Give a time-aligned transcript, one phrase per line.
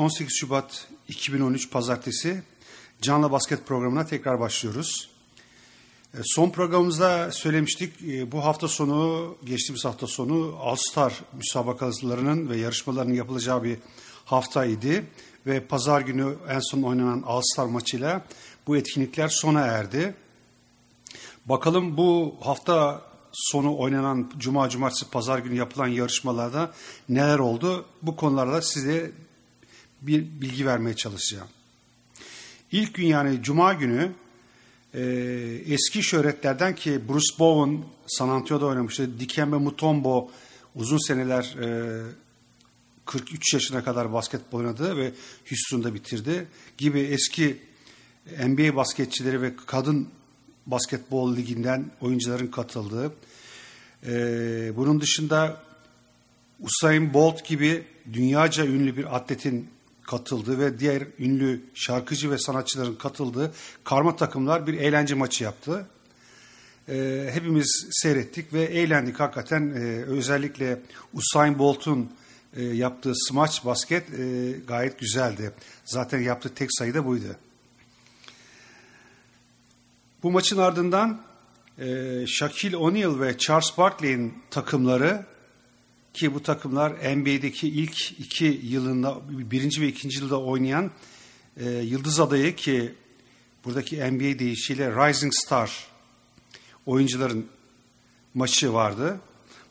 [0.00, 2.42] 18 Şubat 2013 Pazartesi
[3.02, 5.10] Canlı Basket programına tekrar başlıyoruz.
[6.14, 12.56] E, son programımızda söylemiştik e, bu hafta sonu, geçtiğimiz hafta sonu All Star müsabakalarının ve
[12.56, 13.78] yarışmalarının yapılacağı bir
[14.24, 15.04] haftaydı.
[15.46, 18.24] Ve pazar günü en son oynanan All Star maçıyla
[18.66, 20.14] bu etkinlikler sona erdi.
[21.46, 26.72] Bakalım bu hafta sonu oynanan cuma, cumartesi, pazar günü yapılan yarışmalarda
[27.08, 27.84] neler oldu?
[28.02, 29.12] Bu konularda size
[30.02, 31.48] bir bilgi vermeye çalışacağım.
[32.72, 34.12] İlk gün yani cuma günü
[34.94, 35.02] e,
[35.66, 39.20] eski şöhretlerden ki Bruce Bowen San Antonio'da oynamıştı.
[39.20, 40.30] Dikembe Mutombo
[40.74, 42.02] uzun seneler e,
[43.06, 45.12] 43 yaşına kadar basketbol oynadı ve
[45.48, 46.46] Houston'da bitirdi
[46.78, 47.58] gibi eski
[48.46, 50.08] NBA basketçileri ve kadın
[50.66, 53.12] basketbol liginden oyuncuların katıldığı.
[54.06, 55.62] Ee, bunun dışında
[56.60, 59.68] Usain Bolt gibi dünyaca ünlü bir atletin
[60.10, 63.52] katıldığı ve diğer ünlü şarkıcı ve sanatçıların katıldığı
[63.84, 65.86] karma takımlar bir eğlence maçı yaptı.
[66.88, 69.72] Ee, hepimiz seyrettik ve eğlendik hakikaten.
[69.76, 70.80] Ee, özellikle
[71.12, 72.10] Usain Bolt'un
[72.56, 75.52] e, yaptığı smaç basket e, gayet güzeldi.
[75.84, 77.36] Zaten yaptığı tek sayı da buydu.
[80.22, 81.20] Bu maçın ardından
[81.78, 81.86] e,
[82.26, 85.26] Shaquille O'Neal ve Charles Barkley'in takımları
[86.14, 90.90] ki bu takımlar NBA'deki ilk iki yılında birinci ve ikinci yılda oynayan
[91.56, 92.94] e, yıldız adayı ki
[93.64, 95.86] buradaki NBA deyişiyle Rising Star
[96.86, 97.46] oyuncuların
[98.34, 99.20] maçı vardı.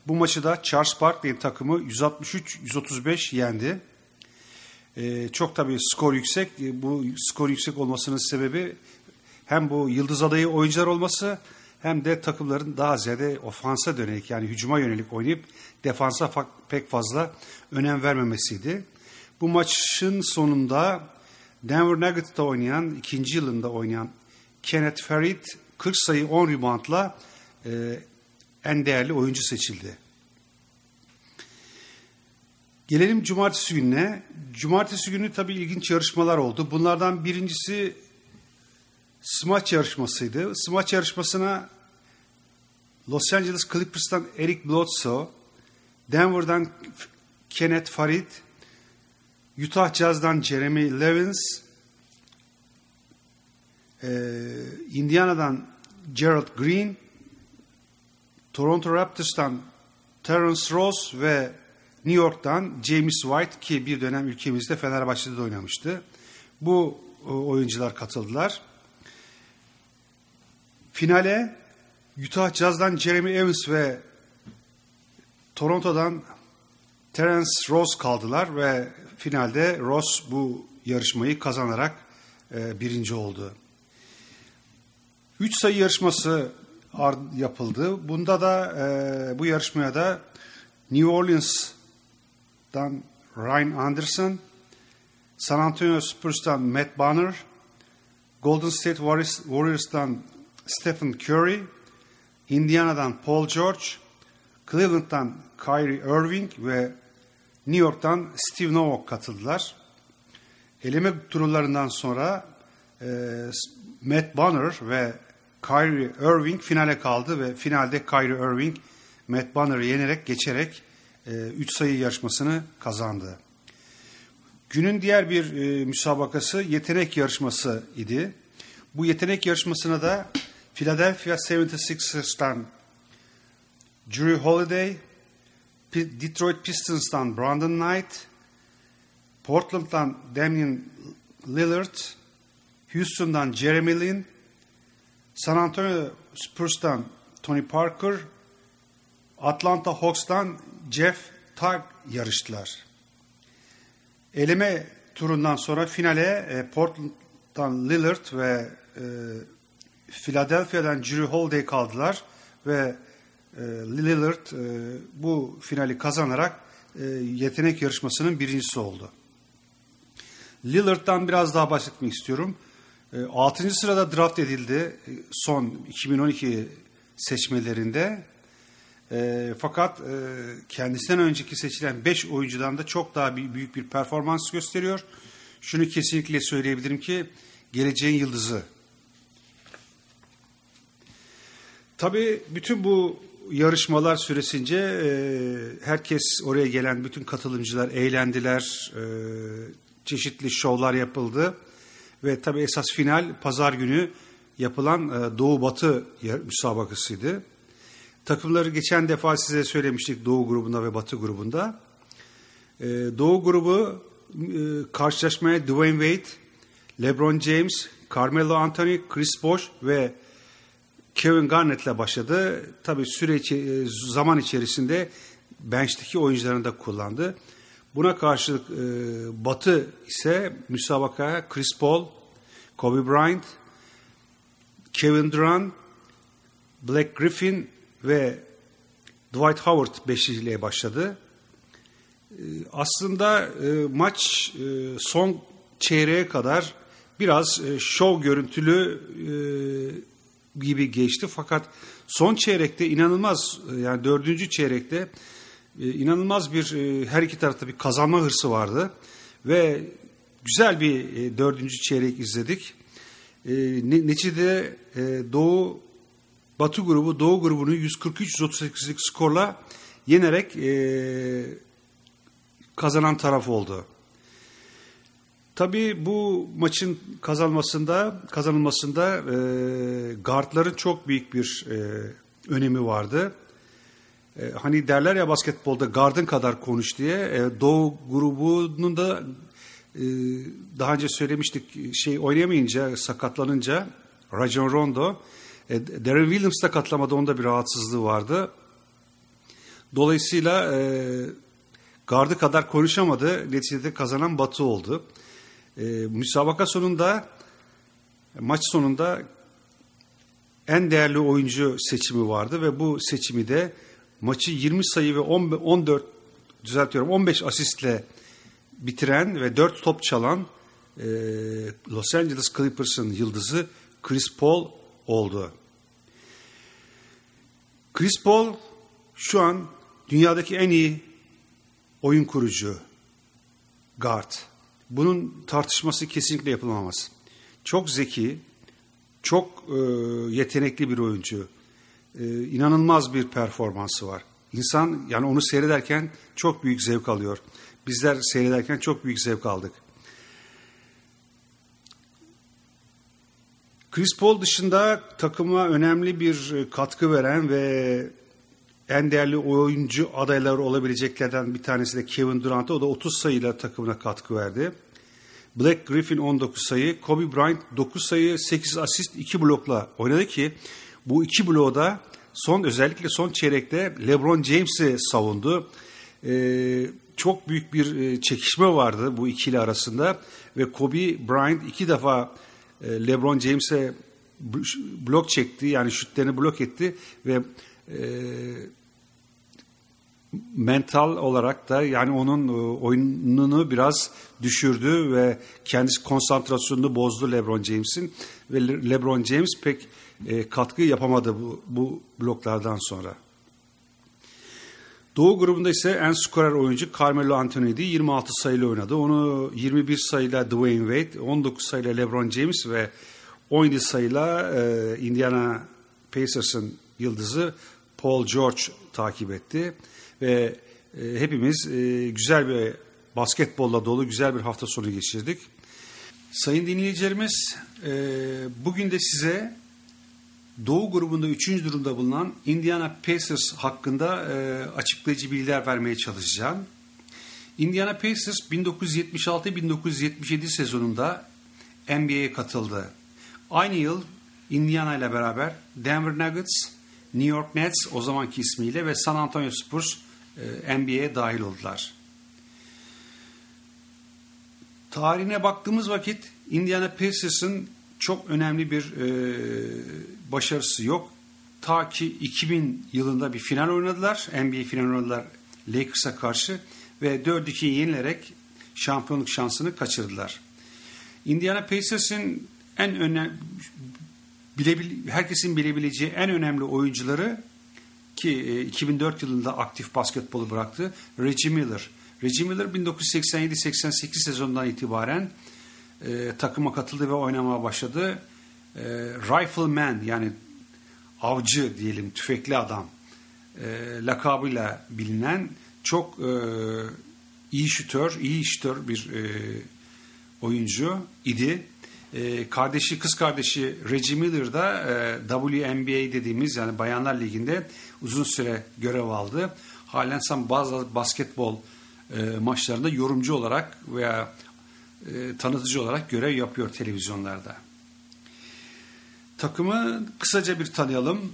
[0.08, 3.80] Bu maçı da Charles Barkley'in takımı 163-135 yendi.
[4.98, 6.52] Ee, çok tabii skor yüksek.
[6.60, 8.76] Bu skor yüksek olmasının sebebi
[9.46, 11.38] hem bu yıldız adayı oyuncular olması
[11.82, 15.44] hem de takımların daha ziyade ofansa dönelik yani hücuma yönelik oynayıp
[15.84, 17.32] defansa pek fazla
[17.72, 18.84] önem vermemesiydi.
[19.42, 21.04] Bu maçın sonunda
[21.64, 24.10] Denver Nuggets'ta oynayan, ikinci yılında oynayan
[24.64, 25.44] Kenneth Farid
[25.78, 27.18] 40 sayı 10 reboundla
[27.66, 28.00] e,
[28.64, 29.98] en değerli oyuncu seçildi.
[32.88, 34.24] Gelelim cumartesi gününe.
[34.52, 36.68] Cumartesi günü tabii ilginç yarışmalar oldu.
[36.72, 37.96] Bunlardan birincisi
[39.22, 40.52] smaç yarışmasıydı.
[40.56, 41.70] Smaç yarışmasına
[43.10, 45.28] Los Angeles Clippers'tan Eric Bledsoe,
[46.12, 46.68] Denver'dan
[47.50, 48.28] Kenneth Farid,
[49.58, 51.62] Utah Jazz'dan Jeremy Levins,
[54.94, 55.68] Indiana'dan
[56.14, 56.98] Gerald Green,
[58.54, 59.62] Toronto Raptors'tan
[60.24, 61.52] Terence Ross ve
[62.06, 66.02] New York'tan James White ki bir dönem ülkemizde Fenerbahçe'de de oynamıştı.
[66.62, 68.62] Bu oyuncular katıldılar.
[70.94, 71.56] Finale
[72.26, 74.00] Utah Jazz'dan Jeremy Evans ve
[75.60, 76.22] Toronto'dan
[77.14, 78.88] Terence Ross kaldılar ve
[79.18, 81.96] finalde Ross bu yarışmayı kazanarak
[82.56, 83.54] e, birinci oldu.
[85.40, 86.52] Üç sayı yarışması
[87.36, 88.08] yapıldı.
[88.10, 90.20] Bunda da e, bu yarışmaya da
[90.92, 93.04] New Orleans'dan
[93.38, 94.40] Ryan Anderson,
[95.38, 97.36] San Antonio Spurs'tan Matt Bonner,
[98.44, 100.18] Golden State Warriors'tan
[100.66, 101.64] Stephen Curry,
[102.50, 103.84] Indiana'dan Paul George,
[104.72, 106.92] Cleveland'dan Kyrie Irving ve
[107.68, 109.76] New York'tan Steve Novak katıldılar.
[110.84, 112.46] Eleme turlarından sonra
[113.02, 113.06] e,
[114.02, 115.14] Matt Bonner ve
[115.62, 118.78] Kyrie Irving finale kaldı ve finalde Kyrie Irving
[119.28, 120.82] Matt Bonner'ı yenerek geçerek
[121.28, 123.40] 3 e, sayı yarışmasını kazandı.
[124.70, 128.34] Günün diğer bir e, müsabakası yetenek yarışması idi.
[128.94, 130.30] Bu yetenek yarışmasına da
[130.74, 132.66] Philadelphia 76ers'tan
[134.12, 134.96] Drew Holiday,
[135.94, 138.28] Detroit Pistons'tan Brandon Knight,
[139.44, 140.84] Portland'dan Damian
[141.48, 142.16] Lillard,
[142.94, 144.26] Houston'dan Jeremy Lin,
[145.36, 147.06] San Antonio Spurs'tan
[147.44, 148.20] Tony Parker,
[149.38, 150.58] Atlanta Hawks'tan
[150.92, 152.86] Jeff Tag yarıştılar.
[154.34, 159.04] Eleme turundan sonra finale e, Portland'dan Lillard ve e,
[160.12, 162.24] Philadelphia'dan Drew Holiday kaldılar
[162.66, 162.96] ve
[163.58, 163.62] e,
[163.98, 166.60] Lillard e, bu finali kazanarak
[167.00, 169.10] e, yetenek yarışmasının birincisi oldu.
[170.66, 172.58] Lillard'dan biraz daha bahsetmek istiyorum.
[173.30, 173.68] 6.
[173.68, 176.68] E, sırada draft edildi e, son 2012
[177.18, 178.24] seçmelerinde.
[179.60, 180.02] Fakat
[180.70, 185.04] kendisinden önceki seçilen 5 oyuncudan da çok daha büyük bir performans gösteriyor.
[185.62, 187.26] Şunu kesinlikle söyleyebilirim ki
[187.74, 188.62] geleceğin yıldızı.
[191.98, 193.20] Tabii bütün bu
[193.52, 195.10] yarışmalar süresince e,
[195.86, 199.02] herkes oraya gelen bütün katılımcılar eğlendiler, e,
[200.06, 201.58] çeşitli şovlar yapıldı
[202.24, 204.12] ve tabii esas final pazar günü
[204.58, 206.06] yapılan e, Doğu Batı
[206.46, 207.44] müsabakasıydı.
[208.26, 211.80] Takımları geçen defa size söylemiştik Doğu grubunda ve Batı grubunda.
[212.80, 212.88] E,
[213.18, 214.04] Doğu grubu
[214.36, 216.30] e, karşılaşmaya Dwayne Wade,
[217.02, 220.14] LeBron James, Carmelo Anthony, Chris Bosh ve
[221.16, 222.66] Kevin Garnett'le başladı.
[222.84, 223.40] Tabii süre
[224.14, 225.10] zaman içerisinde
[225.60, 227.36] bench'teki oyuncularını da kullandı.
[227.96, 228.76] Buna karşılık e,
[229.46, 232.06] Batı ise müsabakaya Chris Paul,
[232.78, 233.44] Kobe Bryant,
[234.94, 235.74] Kevin Durant,
[236.82, 237.70] Black Griffin
[238.04, 238.40] ve
[239.34, 241.18] Dwight Howard beşliliğe başladı.
[242.32, 245.42] E, aslında e, maç e, son
[245.80, 246.74] çeyreğe kadar
[247.20, 249.32] biraz e, şov görüntülü e,
[250.56, 251.28] gibi geçti.
[251.28, 251.70] Fakat
[252.08, 255.10] son çeyrekte inanılmaz e, yani dördüncü çeyrekte
[255.80, 258.94] e, inanılmaz bir e, her iki tarafta bir kazanma hırsı vardı
[259.46, 259.84] ve
[260.46, 262.74] güzel bir dördüncü çeyrek izledik.
[263.46, 264.76] Neticede
[265.34, 265.82] Doğu
[266.60, 269.62] Batı grubu Doğu grubunu 143-138'lik skorla
[270.08, 270.52] yenerek
[272.76, 273.86] kazanan taraf oldu.
[275.60, 281.78] Tabii bu maçın kazanmasında kazanılmasında e, guardların çok büyük bir e,
[282.54, 283.34] önemi vardı.
[284.40, 287.18] E, hani derler ya basketbolda gardın kadar konuş diye.
[287.18, 289.24] E, Doğu grubunun da
[289.96, 290.04] e,
[290.80, 293.88] daha önce söylemiştik şey oynayamayınca, sakatlanınca
[294.34, 295.22] Rajon Rondo,
[295.70, 298.52] e, Darren Williams da katlamada onda bir rahatsızlığı vardı.
[299.96, 300.82] Dolayısıyla e,
[302.08, 303.52] gardı kadar konuşamadı.
[303.52, 305.04] Neticede kazanan Batı oldu.
[305.78, 307.30] E, müsabaka sonunda
[308.40, 309.22] maç sonunda
[310.68, 313.74] en değerli oyuncu seçimi vardı ve bu seçimi de
[314.22, 316.06] maçı 20 sayı ve 14
[316.64, 318.04] düzeltiyorum 15 asistle
[318.78, 320.46] bitiren ve 4 top çalan
[320.98, 321.06] e,
[321.92, 323.68] Los Angeles Clippers'ın yıldızı
[324.04, 324.68] Chris Paul
[325.08, 325.52] oldu.
[327.94, 328.54] Chris Paul
[329.16, 329.68] şu an
[330.10, 331.02] dünyadaki en iyi
[332.02, 332.78] oyun kurucu
[333.98, 334.32] guard.
[334.90, 337.12] Bunun tartışması kesinlikle yapılamaz.
[337.64, 338.40] Çok zeki,
[339.24, 339.80] çok e,
[340.30, 341.48] yetenekli bir oyuncu
[342.20, 344.24] e, inanılmaz bir performansı var.
[344.54, 347.38] İnsan yani onu seyrederken çok büyük zevk alıyor.
[347.88, 349.72] Bizler seyrederken çok büyük zevk aldık.
[353.92, 358.10] Chris Paul dışında takıma önemli bir katkı veren ve
[358.90, 362.72] en değerli oyuncu adayları olabileceklerden bir tanesi de Kevin Durant.
[362.72, 364.72] O da 30 sayıyla takımına katkı verdi.
[365.56, 370.52] Black Griffin 19 sayı, Kobe Bryant 9 sayı, 8 asist, 2 blokla oynadı ki
[371.06, 372.00] bu iki bloğda
[372.34, 375.70] son özellikle son çeyrekte LeBron James'i savundu.
[376.26, 376.86] Ee,
[377.18, 380.20] çok büyük bir e, çekişme vardı bu ikili arasında
[380.58, 382.36] ve Kobe Bryant iki defa
[382.82, 383.94] e, LeBron James'e
[385.08, 386.96] blok çekti yani şutlarını blok etti
[387.26, 387.44] ve
[387.88, 388.00] e,
[390.56, 394.12] mental olarak da yani onun e, oyununu biraz
[394.42, 398.14] düşürdü ve kendisi konsantrasyonunu bozdu LeBron James'in
[398.52, 399.88] ve LeBron James pek
[400.28, 403.16] e, katkı yapamadı bu, bu bloklardan sonra.
[405.16, 407.82] Doğu grubunda ise en skorer oyuncu Carmelo Anthony'di.
[407.82, 408.96] 26 sayıyla oynadı.
[408.96, 412.90] Onu 21 sayıyla Dwayne Wade, 19 sayıyla LeBron James ve
[413.50, 415.64] 17 sayıyla e, Indiana
[416.12, 417.54] Pacers'ın yıldızı
[417.98, 418.62] Paul George
[418.94, 419.74] takip etti.
[420.22, 420.56] Ve
[420.98, 422.74] e, hepimiz e, güzel bir
[423.16, 425.40] basketbolla dolu güzel bir hafta sonu geçirdik.
[426.32, 427.92] Sayın dinleyicilerimiz, e,
[428.66, 429.60] bugün de size
[430.66, 431.64] Doğu grubunda 3.
[431.64, 434.10] durumda bulunan Indiana Pacers hakkında
[434.76, 436.66] açıklayıcı bilgiler vermeye çalışacağım.
[437.58, 441.30] Indiana Pacers 1976-1977 sezonunda
[441.90, 442.90] NBA'ye katıldı.
[443.52, 444.02] Aynı yıl
[444.50, 446.70] Indiana ile beraber Denver Nuggets,
[447.14, 449.98] New York Nets o zamanki ismiyle ve San Antonio Spurs
[450.78, 451.94] NBA'ye dahil oldular.
[454.92, 457.70] Tarihine baktığımız vakit Indiana Pacers'ın
[458.00, 459.12] çok önemli bir e,
[460.32, 461.14] başarısı yok.
[461.62, 464.28] Ta ki 2000 yılında bir final oynadılar.
[464.34, 465.26] NBA final oynadılar
[465.68, 466.60] Lakers'a karşı
[467.02, 468.34] ve 4-2'yi yenilerek
[468.76, 470.40] şampiyonluk şansını kaçırdılar.
[471.26, 473.32] Indiana Pacers'in en önemli
[474.58, 477.44] bilebil, herkesin bilebileceği en önemli oyuncuları
[478.22, 481.90] ki 2004 e, yılında aktif basketbolu bıraktı Reggie Miller.
[482.24, 485.30] Reggie Miller 1987-88 sezonundan itibaren
[486.06, 488.20] e, takıma katıldı ve oynamaya başladı.
[488.76, 488.84] E,
[489.16, 490.32] Rifleman yani
[491.22, 492.88] avcı diyelim tüfekli adam
[493.64, 493.66] e,
[494.06, 495.50] lakabıyla bilinen
[495.84, 496.32] çok e,
[497.52, 499.22] iyi şütör, iyi şütör bir e,
[500.42, 501.64] oyuncu idi.
[502.14, 507.68] E, kardeşi, kız kardeşi Reggie Miller da e, WNBA dediğimiz yani Bayanlar Ligi'nde
[508.02, 509.56] uzun süre görev aldı.
[509.88, 511.56] Halen sen bazı basketbol
[512.18, 514.34] e, maçlarında yorumcu olarak veya
[515.06, 517.56] e, tanıtıcı olarak görev yapıyor televizyonlarda.
[519.38, 521.34] Takımı kısaca bir tanıyalım.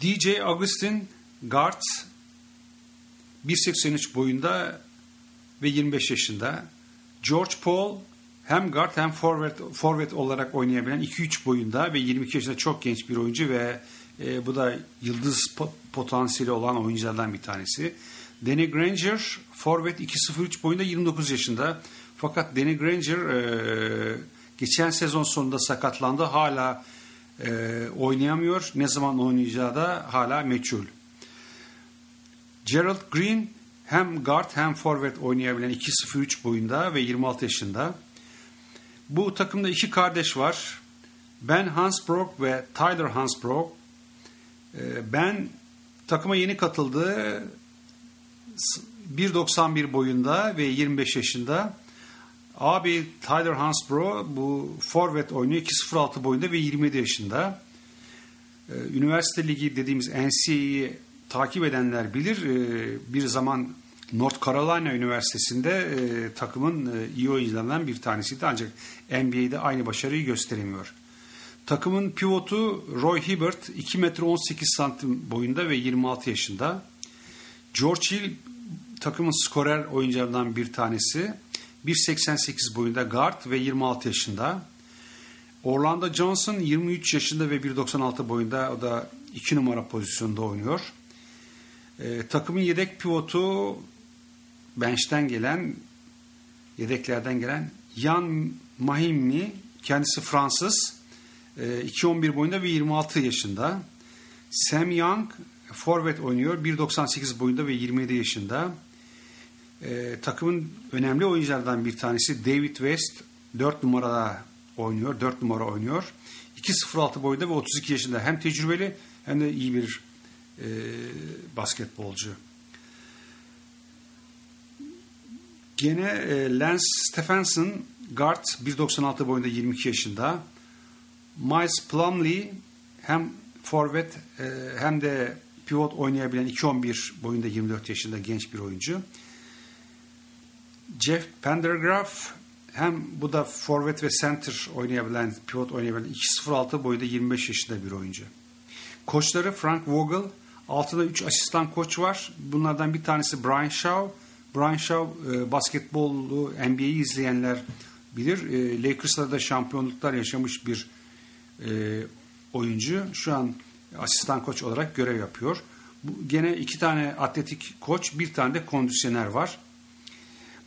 [0.00, 1.08] DJ Augustin
[1.42, 1.82] Guard
[3.46, 4.80] 1.83 boyunda
[5.62, 6.64] ve 25 yaşında.
[7.22, 7.98] George Paul
[8.44, 13.16] hem guard hem forward, forward olarak oynayabilen 2-3 boyunda ve 22 yaşında çok genç bir
[13.16, 13.80] oyuncu ve
[14.24, 15.56] e, bu da yıldız
[15.92, 17.94] potansiyeli olan oyunculardan bir tanesi.
[18.46, 21.82] Danny Granger forward 2-0-3 boyunda 29 yaşında.
[22.16, 24.16] Fakat Danny Granger e,
[24.58, 26.22] geçen sezon sonunda sakatlandı.
[26.22, 26.84] Hala
[27.40, 27.48] e,
[27.98, 28.70] oynayamıyor.
[28.74, 30.84] Ne zaman oynayacağı da hala meçhul.
[32.64, 33.50] Gerald Green
[33.84, 37.94] hem guard hem forward oynayabilen 2-0-3 boyunda ve 26 yaşında.
[39.08, 40.80] Bu takımda iki kardeş var.
[41.42, 43.72] Ben Hansbrook ve Tyler Hansbrook.
[44.74, 45.48] Ee, ben
[46.06, 47.42] takıma yeni katıldı.
[49.16, 51.76] 1.91 boyunda ve 25 yaşında.
[52.58, 57.62] Abi Tyler Hansbrough bu forvet oynuyor 2.06 boyunda ve 27 yaşında.
[58.68, 60.96] Ee, üniversite ligi dediğimiz NCAA'yi
[61.28, 62.42] takip edenler bilir.
[62.42, 63.68] Ee, bir zaman
[64.12, 68.72] North Carolina Üniversitesi'nde e, takımın e, iyi oyuncularından bir tanesiydi ancak
[69.10, 70.94] NBA'de aynı başarıyı gösteremiyor.
[71.66, 76.82] Takımın pivotu Roy Hibbert 2 metre 18 santim boyunda ve 26 yaşında.
[77.80, 78.32] George Hill
[79.00, 81.34] takımın skorer oyuncularından bir tanesi.
[81.86, 84.62] 1.88 boyunda guard ve 26 yaşında.
[85.64, 90.80] Orlando Johnson 23 yaşında ve 1.96 boyunda o da 2 numara pozisyonda oynuyor.
[91.98, 93.76] E, takımın yedek pivotu
[94.76, 95.76] bench'ten gelen
[96.78, 99.52] yedeklerden gelen Jan Mahimmi
[99.82, 100.94] kendisi Fransız.
[101.56, 103.82] E, 2.11 boyunda ve 26 yaşında.
[104.50, 105.30] Sam Young
[105.72, 106.64] forvet oynuyor.
[106.64, 108.74] 1.98 boyunda ve 27 yaşında.
[109.82, 113.22] E, takımın önemli oyunculardan bir tanesi David West
[113.58, 114.42] 4 numarada
[114.76, 115.20] oynuyor.
[115.20, 116.12] 4 numara oynuyor.
[116.56, 118.20] 2.06 boyunda ve 32 yaşında.
[118.20, 120.00] Hem tecrübeli hem de iyi bir
[120.58, 120.66] e,
[121.56, 122.30] basketbolcu.
[125.76, 130.38] Gene e, Lance Stephenson guard 1.96 boyunda 22 yaşında.
[131.36, 132.52] Miles Plumlee
[133.02, 134.12] hem forvet
[134.78, 139.00] hem de pivot oynayabilen 2.11 boyunda 24 yaşında genç bir oyuncu.
[141.00, 142.30] Jeff Pendergraph
[142.72, 148.24] hem bu da forvet ve center oynayabilen, pivot oynayabilen 2.06 boyunda 25 yaşında bir oyuncu.
[149.06, 150.30] Koçları Frank Vogel,
[150.68, 152.32] altında 3 asistan koç var.
[152.38, 154.12] Bunlardan bir tanesi Brian Shaw.
[154.54, 157.58] Brian Shaw e, basketbolu, NBA'yi izleyenler
[158.16, 158.52] bilir.
[158.52, 160.86] E, Lakers'ta da şampiyonluklar yaşamış bir
[161.66, 162.00] e,
[162.52, 163.04] oyuncu.
[163.12, 163.54] Şu an
[163.98, 165.56] asistan koç olarak görev yapıyor.
[166.04, 169.58] Bu, gene iki tane atletik koç, bir tane de kondisyoner var.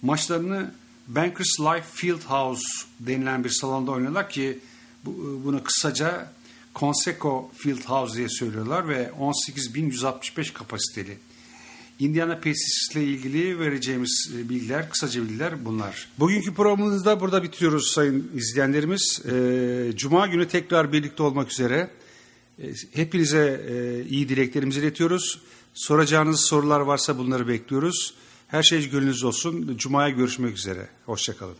[0.01, 0.72] Maçlarını
[1.08, 2.67] Bankers Life Field House
[3.00, 4.60] denilen bir salonda oynuyorlar ki
[5.06, 6.32] bu, bunu kısaca
[6.75, 11.17] Conseco Field House diye söylüyorlar ve 18.165 kapasiteli.
[12.00, 16.08] Indiana Pacers ile ilgili vereceğimiz e, bilgiler, kısaca bilgiler bunlar.
[16.20, 19.22] Bugünkü programımızı da burada bitiriyoruz sayın izleyenlerimiz.
[19.32, 21.89] E, Cuma günü tekrar birlikte olmak üzere.
[22.60, 22.63] E,
[22.94, 23.66] hepinize
[24.10, 25.39] iyi dileklerimizi iletiyoruz.
[25.74, 28.13] Soracağınız sorular varsa bunları bekliyoruz.
[28.48, 29.77] Her şey gönlünüz olsun.
[29.77, 30.89] Cuma'ya görüşmek üzere.
[31.06, 31.58] Hoşçakalın.